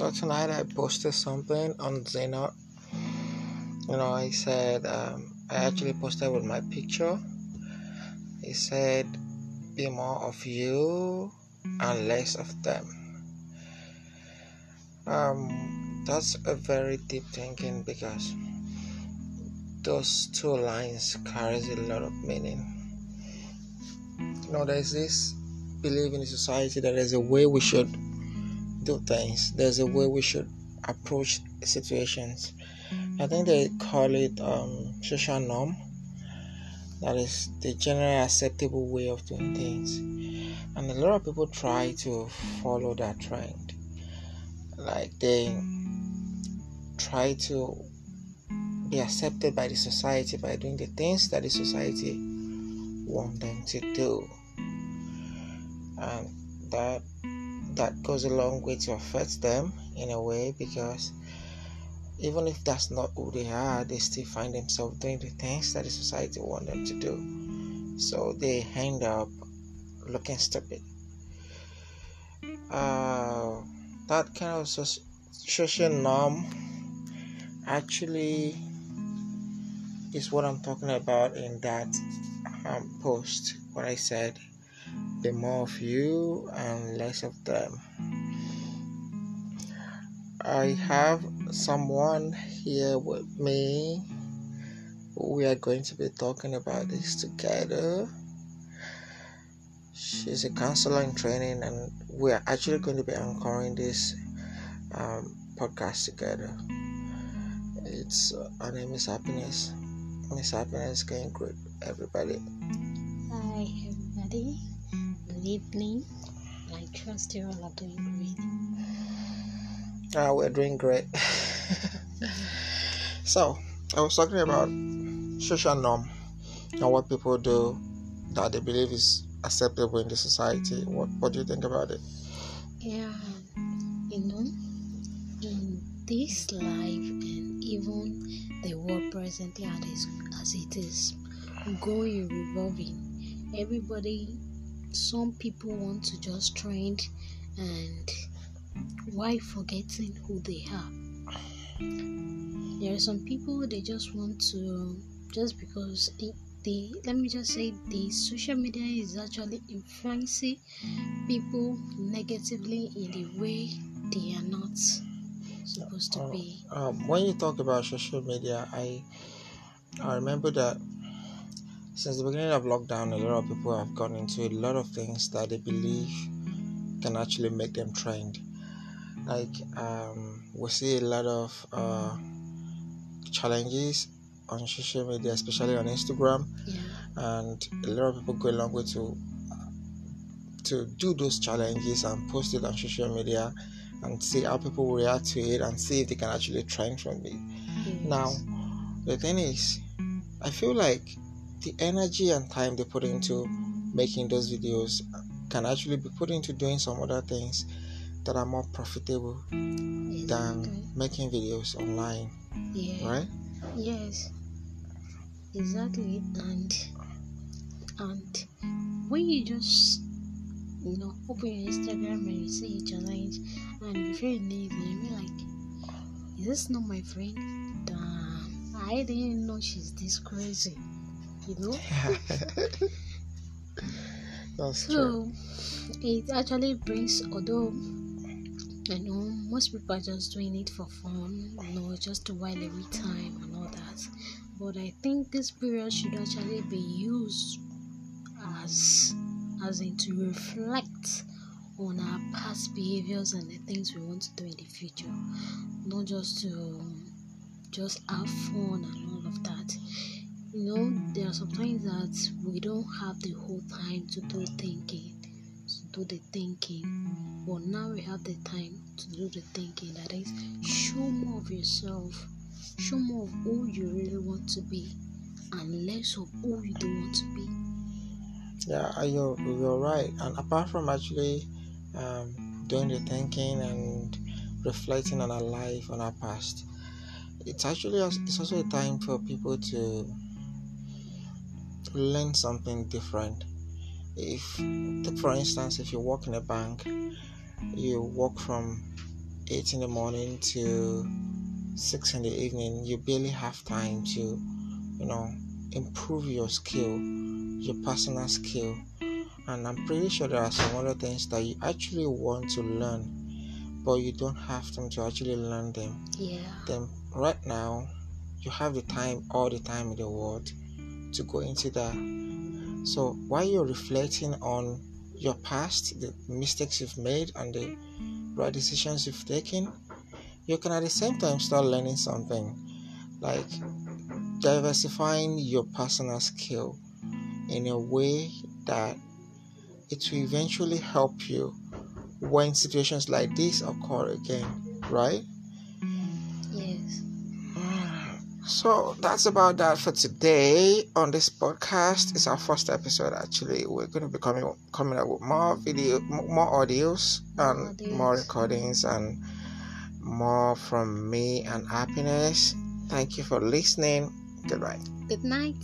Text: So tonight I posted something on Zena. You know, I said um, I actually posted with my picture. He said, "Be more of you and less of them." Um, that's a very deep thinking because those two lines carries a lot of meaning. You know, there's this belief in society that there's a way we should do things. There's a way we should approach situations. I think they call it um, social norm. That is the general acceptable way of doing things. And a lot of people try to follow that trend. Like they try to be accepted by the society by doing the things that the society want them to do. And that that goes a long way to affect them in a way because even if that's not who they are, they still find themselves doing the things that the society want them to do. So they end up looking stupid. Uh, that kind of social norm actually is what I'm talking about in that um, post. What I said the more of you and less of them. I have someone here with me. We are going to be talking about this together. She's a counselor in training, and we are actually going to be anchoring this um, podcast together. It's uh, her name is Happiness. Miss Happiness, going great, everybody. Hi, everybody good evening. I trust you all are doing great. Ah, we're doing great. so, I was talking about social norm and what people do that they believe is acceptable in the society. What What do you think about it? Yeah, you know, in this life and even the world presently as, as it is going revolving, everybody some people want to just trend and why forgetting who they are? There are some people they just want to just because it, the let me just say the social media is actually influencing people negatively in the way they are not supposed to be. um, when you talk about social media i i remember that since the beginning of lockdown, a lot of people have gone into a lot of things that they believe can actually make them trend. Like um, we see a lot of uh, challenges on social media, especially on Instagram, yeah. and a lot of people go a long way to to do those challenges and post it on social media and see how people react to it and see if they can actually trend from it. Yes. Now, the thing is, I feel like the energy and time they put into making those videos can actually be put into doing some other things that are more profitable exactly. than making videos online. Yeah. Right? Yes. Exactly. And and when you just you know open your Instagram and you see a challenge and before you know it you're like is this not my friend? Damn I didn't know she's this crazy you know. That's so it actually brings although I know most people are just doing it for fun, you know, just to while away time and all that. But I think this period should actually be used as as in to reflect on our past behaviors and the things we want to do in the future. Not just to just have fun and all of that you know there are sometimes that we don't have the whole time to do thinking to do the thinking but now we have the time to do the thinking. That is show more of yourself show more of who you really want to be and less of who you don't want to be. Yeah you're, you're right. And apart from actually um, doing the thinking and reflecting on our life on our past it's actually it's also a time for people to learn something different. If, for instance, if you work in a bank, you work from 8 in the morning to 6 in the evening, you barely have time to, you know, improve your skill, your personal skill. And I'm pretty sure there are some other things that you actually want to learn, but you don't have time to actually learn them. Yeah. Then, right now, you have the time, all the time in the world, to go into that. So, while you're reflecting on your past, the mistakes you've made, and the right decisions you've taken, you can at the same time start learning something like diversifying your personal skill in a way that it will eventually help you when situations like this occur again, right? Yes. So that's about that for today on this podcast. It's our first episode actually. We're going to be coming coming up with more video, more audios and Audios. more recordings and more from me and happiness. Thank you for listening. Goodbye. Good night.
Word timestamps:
So 0.00 0.10
tonight 0.10 0.48
I 0.48 0.62
posted 0.62 1.12
something 1.12 1.74
on 1.78 2.06
Zena. 2.06 2.50
You 3.86 3.98
know, 3.98 4.12
I 4.12 4.30
said 4.30 4.86
um, 4.86 5.30
I 5.50 5.56
actually 5.56 5.92
posted 5.92 6.32
with 6.32 6.42
my 6.42 6.62
picture. 6.72 7.20
He 8.42 8.54
said, 8.54 9.04
"Be 9.76 9.90
more 9.90 10.24
of 10.24 10.46
you 10.46 11.30
and 11.82 12.08
less 12.08 12.34
of 12.34 12.48
them." 12.62 12.88
Um, 15.06 16.02
that's 16.06 16.34
a 16.46 16.54
very 16.54 16.96
deep 16.96 17.24
thinking 17.24 17.82
because 17.82 18.32
those 19.82 20.28
two 20.28 20.56
lines 20.56 21.18
carries 21.26 21.68
a 21.68 21.76
lot 21.76 22.00
of 22.02 22.14
meaning. 22.24 22.64
You 24.46 24.50
know, 24.50 24.64
there's 24.64 24.92
this 24.92 25.34
belief 25.82 26.14
in 26.14 26.24
society 26.24 26.80
that 26.80 26.94
there's 26.94 27.12
a 27.12 27.20
way 27.20 27.44
we 27.44 27.60
should 27.60 27.94
do 28.84 28.98
things. 29.00 29.52
There's 29.52 29.78
a 29.78 29.86
way 29.86 30.06
we 30.06 30.22
should 30.22 30.48
approach 30.84 31.40
situations. 31.62 32.52
I 33.18 33.26
think 33.26 33.46
they 33.46 33.68
call 33.78 34.14
it 34.14 34.40
um, 34.40 34.94
social 35.02 35.40
norm. 35.40 35.76
That 37.02 37.16
is 37.16 37.48
the 37.60 37.74
general 37.74 38.24
acceptable 38.24 38.88
way 38.88 39.08
of 39.08 39.24
doing 39.26 39.54
things. 39.54 39.98
And 40.76 40.90
a 40.90 40.94
lot 40.94 41.14
of 41.14 41.24
people 41.24 41.46
try 41.46 41.94
to 41.98 42.28
follow 42.62 42.94
that 42.94 43.20
trend. 43.20 43.72
Like 44.76 45.18
they 45.18 45.56
try 46.98 47.34
to 47.34 47.76
be 48.88 49.00
accepted 49.00 49.54
by 49.54 49.68
the 49.68 49.76
society 49.76 50.36
by 50.36 50.56
doing 50.56 50.76
the 50.76 50.86
things 50.86 51.28
that 51.30 51.42
the 51.42 51.48
society 51.48 52.18
want 53.06 53.40
them 53.40 53.62
to 53.66 53.80
do. 53.94 54.28
And 55.98 56.28
that 56.70 57.02
that 57.76 58.02
goes 58.02 58.24
a 58.24 58.28
long 58.28 58.62
way 58.62 58.76
to 58.76 58.92
affect 58.92 59.40
them 59.42 59.72
in 59.96 60.10
a 60.10 60.22
way 60.22 60.54
because 60.58 61.12
even 62.18 62.46
if 62.46 62.62
that's 62.64 62.90
not 62.90 63.10
who 63.16 63.30
they 63.30 63.48
are, 63.50 63.84
they 63.84 63.98
still 63.98 64.26
find 64.26 64.54
themselves 64.54 64.98
doing 64.98 65.18
the 65.18 65.30
things 65.30 65.72
that 65.72 65.84
the 65.84 65.90
society 65.90 66.40
want 66.40 66.66
them 66.66 66.84
to 66.84 66.94
do. 66.94 67.98
So 67.98 68.34
they 68.34 68.66
end 68.74 69.02
up 69.02 69.28
looking 70.06 70.36
stupid. 70.36 70.82
Uh, 72.70 73.60
that 74.08 74.34
kind 74.34 74.60
of 74.60 74.68
social 74.68 75.90
norm 75.90 76.44
actually 77.66 78.56
is 80.12 80.30
what 80.30 80.44
I'm 80.44 80.60
talking 80.60 80.90
about 80.90 81.36
in 81.36 81.60
that 81.60 81.88
um, 82.66 82.98
post. 83.02 83.56
What 83.72 83.84
I 83.84 83.94
said 83.94 84.38
the 85.22 85.32
more 85.32 85.62
of 85.62 85.80
you 85.80 86.48
and 86.54 86.96
less 86.96 87.22
of 87.22 87.44
them. 87.44 87.78
I 90.42 90.66
have 90.88 91.22
someone 91.50 92.32
here 92.32 92.98
with 92.98 93.38
me. 93.38 94.02
We 95.14 95.44
are 95.44 95.56
going 95.56 95.82
to 95.84 95.94
be 95.94 96.08
talking 96.08 96.54
about 96.54 96.88
this 96.88 97.20
together. 97.20 98.08
She's 99.92 100.44
a 100.46 100.50
counselor 100.50 101.02
in 101.02 101.14
training, 101.14 101.62
and 101.62 101.92
we 102.10 102.32
are 102.32 102.42
actually 102.46 102.78
going 102.78 102.96
to 102.96 103.04
be 103.04 103.12
anchoring 103.12 103.74
this 103.74 104.16
um, 104.94 105.36
podcast 105.56 106.06
together. 106.06 106.56
It's 107.84 108.32
uh, 108.32 108.48
her 108.64 108.72
name 108.72 108.94
is 108.94 109.04
Happiness. 109.04 109.74
Miss 110.34 110.52
Happiness, 110.52 111.02
going 111.02 111.30
great, 111.30 111.54
everybody. 111.82 112.38
Hi, 113.30 113.66
everybody 113.88 114.58
good 115.40 115.48
evening. 115.48 116.04
I 116.74 116.84
trust 116.94 117.34
you 117.34 117.46
all 117.46 117.64
are 117.64 117.72
doing 117.76 117.96
great. 117.96 118.36
Ah, 120.16 120.34
we're 120.34 120.50
doing 120.50 120.76
great. 120.76 121.06
so, 123.24 123.56
I 123.96 124.02
was 124.02 124.16
talking 124.16 124.40
about 124.40 124.68
social 125.40 125.74
norm 125.76 126.10
and 126.72 126.92
what 126.92 127.08
people 127.08 127.38
do 127.38 127.78
that 128.34 128.52
they 128.52 128.60
believe 128.60 128.92
is 128.92 129.24
acceptable 129.44 130.00
in 130.00 130.08
the 130.08 130.16
society. 130.16 130.84
What 130.84 131.08
What 131.20 131.32
do 131.32 131.38
you 131.38 131.46
think 131.46 131.64
about 131.64 131.90
it? 131.90 132.00
Yeah, 132.78 133.12
you 134.10 134.20
know, 134.20 134.44
in 135.40 135.80
this 136.06 136.52
life 136.52 137.06
and 137.08 137.64
even 137.64 138.60
the 138.62 138.74
world 138.74 139.10
presently 139.10 139.64
as, 139.64 140.06
as 140.42 140.54
it 140.54 140.76
is 140.76 141.14
going 141.80 142.28
revolving, 142.28 143.54
everybody 143.56 144.36
some 144.96 145.32
people 145.38 145.74
want 145.74 146.04
to 146.04 146.20
just 146.20 146.56
trend 146.56 147.08
and 147.58 148.10
why 149.12 149.38
forgetting 149.38 150.12
who 150.26 150.40
they 150.40 150.64
are? 150.72 150.90
There 152.80 152.94
are 152.94 152.98
some 152.98 153.24
people 153.24 153.66
they 153.66 153.80
just 153.80 154.14
want 154.14 154.40
to 154.52 154.96
just 155.32 155.58
because 155.60 156.10
it, 156.18 156.34
the 156.64 156.94
let 157.04 157.16
me 157.16 157.28
just 157.28 157.52
say 157.52 157.72
the 157.88 158.10
social 158.10 158.56
media 158.56 158.82
is 159.02 159.16
actually 159.16 159.60
influencing 159.68 160.58
people 161.26 161.78
negatively 161.98 162.90
in 162.96 163.10
the 163.12 163.40
way 163.40 163.68
they 164.12 164.34
are 164.36 164.42
not 164.42 164.76
supposed 165.64 166.12
to 166.14 166.28
be. 166.30 166.62
um, 166.72 167.06
when 167.08 167.24
you 167.26 167.34
talk 167.34 167.58
about 167.60 167.84
social 167.84 168.22
media 168.22 168.68
i 168.72 169.02
i 170.02 170.14
remember 170.14 170.50
that 170.50 170.76
since 171.94 172.18
the 172.18 172.24
beginning 172.24 172.50
of 172.52 172.64
lockdown, 172.64 173.12
a 173.12 173.16
lot 173.16 173.38
of 173.38 173.48
people 173.48 173.76
have 173.76 173.94
gone 173.94 174.14
into 174.16 174.42
a 174.42 174.48
lot 174.48 174.76
of 174.76 174.88
things 174.88 175.28
that 175.30 175.50
they 175.50 175.58
believe 175.58 176.08
can 177.02 177.16
actually 177.16 177.50
make 177.50 177.74
them 177.74 177.92
trend. 177.92 178.38
Like 179.26 179.54
um, 179.76 180.42
we 180.54 180.68
see 180.70 180.98
a 180.98 181.00
lot 181.00 181.26
of 181.26 181.66
uh, 181.72 182.16
challenges 183.30 184.08
on 184.48 184.66
social 184.66 185.06
media, 185.06 185.32
especially 185.32 185.76
on 185.76 185.86
Instagram, 185.86 186.46
yeah. 186.66 187.40
and 187.40 187.68
a 187.84 187.90
lot 187.90 188.08
of 188.08 188.16
people 188.16 188.34
go 188.34 188.50
a 188.50 188.52
long 188.52 188.72
way 188.72 188.84
to 188.84 189.16
to 190.64 190.86
do 190.98 191.14
those 191.14 191.38
challenges 191.38 192.04
and 192.04 192.30
post 192.30 192.54
it 192.54 192.64
on 192.64 192.76
social 192.76 193.14
media 193.14 193.52
and 194.02 194.22
see 194.22 194.42
how 194.42 194.56
people 194.56 194.92
react 194.94 195.26
to 195.26 195.40
it 195.40 195.60
and 195.60 195.80
see 195.80 196.02
if 196.02 196.08
they 196.08 196.14
can 196.14 196.28
actually 196.28 196.62
trend 196.62 197.00
from 197.00 197.24
it. 197.24 197.32
Yes. 197.32 198.04
Now, 198.04 198.32
the 199.04 199.16
thing 199.16 199.38
is, 199.38 199.80
I 200.42 200.50
feel 200.50 200.74
like 200.74 201.16
the 201.62 201.74
energy 201.78 202.30
and 202.30 202.50
time 202.50 202.76
they 202.76 202.84
put 202.84 203.04
into 203.04 203.46
making 203.92 204.28
those 204.28 204.50
videos 204.52 205.02
can 205.50 205.66
actually 205.66 205.96
be 205.96 206.08
put 206.16 206.30
into 206.30 206.52
doing 206.52 206.78
some 206.78 207.02
other 207.02 207.20
things 207.22 207.66
that 208.24 208.36
are 208.36 208.46
more 208.46 208.64
profitable 208.72 209.42
exactly. 209.50 210.24
than 210.26 210.92
making 210.96 211.30
videos 211.30 211.76
online. 211.76 212.30
Yeah. 212.72 213.08
Right? 213.08 213.26
Yes. 213.76 214.30
Exactly. 215.54 216.22
And 216.36 216.72
and 217.98 218.46
when 219.08 219.28
you 219.28 219.44
just 219.44 220.02
you 220.82 220.96
know 220.96 221.14
open 221.28 221.52
your 221.52 221.72
Instagram 221.72 222.24
and 222.24 222.42
you 222.42 222.48
see 222.48 222.78
a 222.78 222.82
challenge 222.86 223.36
and 223.82 223.94
before 223.94 224.28
you 224.28 224.40
know 224.40 224.56
it 224.56 224.72
you're 224.72 225.18
like 225.18 226.38
is 226.38 226.46
this 226.46 226.70
not 226.70 226.82
my 226.82 227.02
friend? 227.02 227.36
Damn 227.84 228.20
I 228.88 229.02
didn't 229.02 229.46
know 229.46 229.60
she's 229.60 229.92
this 229.94 230.18
crazy 230.18 230.76
you 231.50 231.56
know. 231.58 231.72
That's 234.58 234.86
so 234.86 235.30
it 236.02 236.30
actually 236.30 236.74
brings 236.74 237.22
although 237.32 237.72
I 238.90 238.98
know 238.98 239.30
most 239.48 239.72
people 239.72 239.94
are 239.96 240.00
just 240.00 240.32
doing 240.32 240.56
it 240.56 240.70
for 240.70 240.86
fun, 240.86 241.56
you 241.62 241.80
know, 241.80 241.96
just 241.96 242.26
to 242.26 242.34
while 242.34 242.56
away 242.56 242.84
time 242.90 243.38
and 243.42 243.54
all 243.56 243.70
that. 243.70 244.08
But 244.58 244.76
I 244.76 244.92
think 245.02 245.30
this 245.30 245.50
period 245.50 245.92
should 245.92 246.14
actually 246.14 246.62
be 246.62 246.76
used 246.78 247.60
as 248.62 249.14
as 249.64 249.80
in 249.80 249.96
to 249.96 250.26
reflect 250.26 251.22
on 251.78 252.00
our 252.00 252.20
past 252.34 252.74
behaviors 252.74 253.32
and 253.32 253.48
the 253.50 253.58
things 253.58 253.94
we 253.94 254.02
want 254.02 254.22
to 254.22 254.34
do 254.36 254.44
in 254.44 254.56
the 254.56 254.64
future. 254.64 255.14
Not 255.86 256.06
just 256.06 256.42
to 256.42 256.80
just 257.70 258.00
have 258.10 258.28
fun 258.28 258.84
and 258.84 259.10
all 259.10 259.26
of 259.26 259.42
that 259.44 259.76
you 260.52 260.64
know 260.64 260.92
there 261.14 261.28
are 261.28 261.32
sometimes 261.32 261.84
that 261.84 262.50
we 262.50 262.58
don't 262.58 262.86
have 263.00 263.20
the 263.20 263.32
whole 263.34 263.62
time 263.70 264.04
to 264.10 264.20
do 264.22 264.44
thinking 264.58 265.14
to 265.68 265.86
do 265.92 266.04
the 266.04 266.20
thinking 266.32 266.82
but 267.46 267.60
now 267.62 267.90
we 267.90 268.00
have 268.00 268.24
the 268.24 268.34
time 268.44 268.74
to 268.96 269.10
do 269.10 269.28
the 269.28 269.40
thinking. 269.54 269.94
That 269.94 270.12
is 270.12 270.32
show 270.68 270.98
more 270.98 271.40
of 271.40 271.50
yourself 271.50 272.26
show 272.78 272.96
more 272.96 273.24
of 273.24 273.30
who 273.44 273.66
you 273.66 273.86
really 273.90 274.18
want 274.18 274.48
to 274.50 274.60
be 274.62 274.92
and 275.52 275.86
less 275.86 276.16
of 276.16 276.28
who 276.42 276.60
you 276.64 276.74
don't 276.74 277.00
want 277.00 277.14
to 277.14 277.34
be. 277.34 277.48
Yeah 278.66 279.02
you're, 279.04 279.38
you're 279.40 279.78
right. 279.78 280.10
And 280.20 280.36
apart 280.36 280.68
from 280.68 280.88
actually 280.88 281.46
um, 281.96 282.64
doing 282.66 282.88
the 282.88 282.98
thinking 283.00 283.60
and 283.62 284.18
reflecting 284.64 285.20
on 285.20 285.30
our 285.30 285.40
life 285.40 285.90
on 285.90 286.00
our 286.00 286.12
past 286.20 286.64
it's 287.46 287.64
actually 287.64 288.00
it's 288.00 288.38
also 288.38 288.60
a 288.60 288.64
time 288.64 288.98
for 288.98 289.18
people 289.20 289.56
to 289.56 290.06
learn 291.92 292.34
something 292.34 292.88
different. 292.88 293.44
If, 294.16 294.42
for 295.20 295.32
instance, 295.32 295.78
if 295.78 295.92
you 295.92 296.00
work 296.00 296.26
in 296.26 296.34
a 296.34 296.40
bank, 296.40 296.84
you 297.74 298.02
work 298.02 298.38
from 298.38 298.82
8 299.48 299.72
in 299.74 299.80
the 299.80 299.88
morning 299.88 300.38
to 300.38 301.08
6 301.74 302.14
in 302.14 302.22
the 302.22 302.28
evening, 302.28 302.84
you 302.84 302.98
barely 302.98 303.28
have 303.28 303.64
time 303.64 304.04
to, 304.04 304.20
you 304.20 305.06
know, 305.06 305.32
improve 305.72 306.26
your 306.26 306.48
skill, 306.48 306.98
your 306.98 307.76
personal 307.84 308.28
skill. 308.28 308.76
And 309.48 309.66
I'm 309.66 309.86
pretty 309.86 310.08
sure 310.08 310.28
there 310.28 310.42
are 310.42 310.50
some 310.50 310.76
other 310.76 310.94
things 310.94 311.28
that 311.28 311.42
you 311.42 311.56
actually 311.62 312.06
want 312.06 312.50
to 312.50 312.62
learn, 312.62 313.82
but 313.84 313.94
you 313.94 314.12
don't 314.12 314.36
have 314.36 314.70
time 314.72 314.90
to 314.90 315.02
actually 315.02 315.36
learn 315.36 315.72
them. 315.72 316.04
Yeah. 316.18 316.40
Then, 316.66 316.88
right 317.14 317.38
now, 317.46 317.88
you 318.40 318.50
have 318.50 318.74
the 318.74 318.82
time, 318.82 319.24
all 319.30 319.48
the 319.50 319.58
time 319.60 319.92
in 319.92 319.96
the 319.96 320.08
world, 320.08 320.52
to 321.12 321.22
go 321.24 321.40
into 321.40 321.70
that. 321.70 321.94
So, 322.84 323.12
while 323.28 323.44
you're 323.44 323.66
reflecting 323.66 324.34
on 324.36 324.80
your 325.14 325.34
past, 325.34 326.00
the 326.00 326.14
mistakes 326.28 326.80
you've 326.80 326.98
made, 326.98 327.32
and 327.36 327.54
the 327.54 327.76
right 328.34 328.52
decisions 328.52 329.06
you've 329.06 329.24
taken, 329.26 329.72
you 330.46 330.58
can 330.58 330.72
at 330.72 330.82
the 330.82 330.90
same 330.90 331.18
time 331.18 331.40
start 331.40 331.64
learning 331.66 331.96
something 331.96 332.56
like 333.20 333.46
diversifying 334.40 335.38
your 335.38 335.64
personal 335.64 336.20
skill 336.20 336.78
in 337.50 337.66
a 337.68 337.78
way 337.78 338.30
that 338.66 338.96
it 339.90 340.08
will 340.10 340.18
eventually 340.20 340.78
help 340.78 341.28
you 341.28 341.54
when 342.20 342.54
situations 342.54 343.08
like 343.08 343.34
this 343.36 343.62
occur 343.62 344.10
again, 344.10 344.80
right? 344.90 345.22
Yes. 346.52 347.02
So 348.50 348.96
that's 349.00 349.26
about 349.26 349.58
that 349.58 349.78
for 349.78 349.92
today 349.92 350.82
on 350.96 351.12
this 351.12 351.30
podcast. 351.30 352.10
It's 352.16 352.26
our 352.26 352.36
first 352.36 352.68
episode 352.68 353.14
actually. 353.14 353.64
We're 353.64 353.86
going 353.86 354.02
to 354.02 354.08
be 354.08 354.18
coming 354.18 354.44
coming 354.72 354.98
up 354.98 355.06
with 355.06 355.20
more 355.22 355.56
video, 355.56 356.00
more 356.00 356.50
audios 356.50 357.20
and 357.38 357.78
Audios. 357.78 357.92
more 357.92 358.16
recordings 358.16 358.82
and 358.84 359.22
more 360.00 360.56
from 360.56 361.08
me 361.08 361.44
and 361.44 361.66
happiness. 361.68 362.54
Thank 362.88 363.16
you 363.16 363.22
for 363.22 363.40
listening. 363.40 364.10
Goodbye. 364.48 364.80
Good 365.08 365.22
night. 365.22 365.56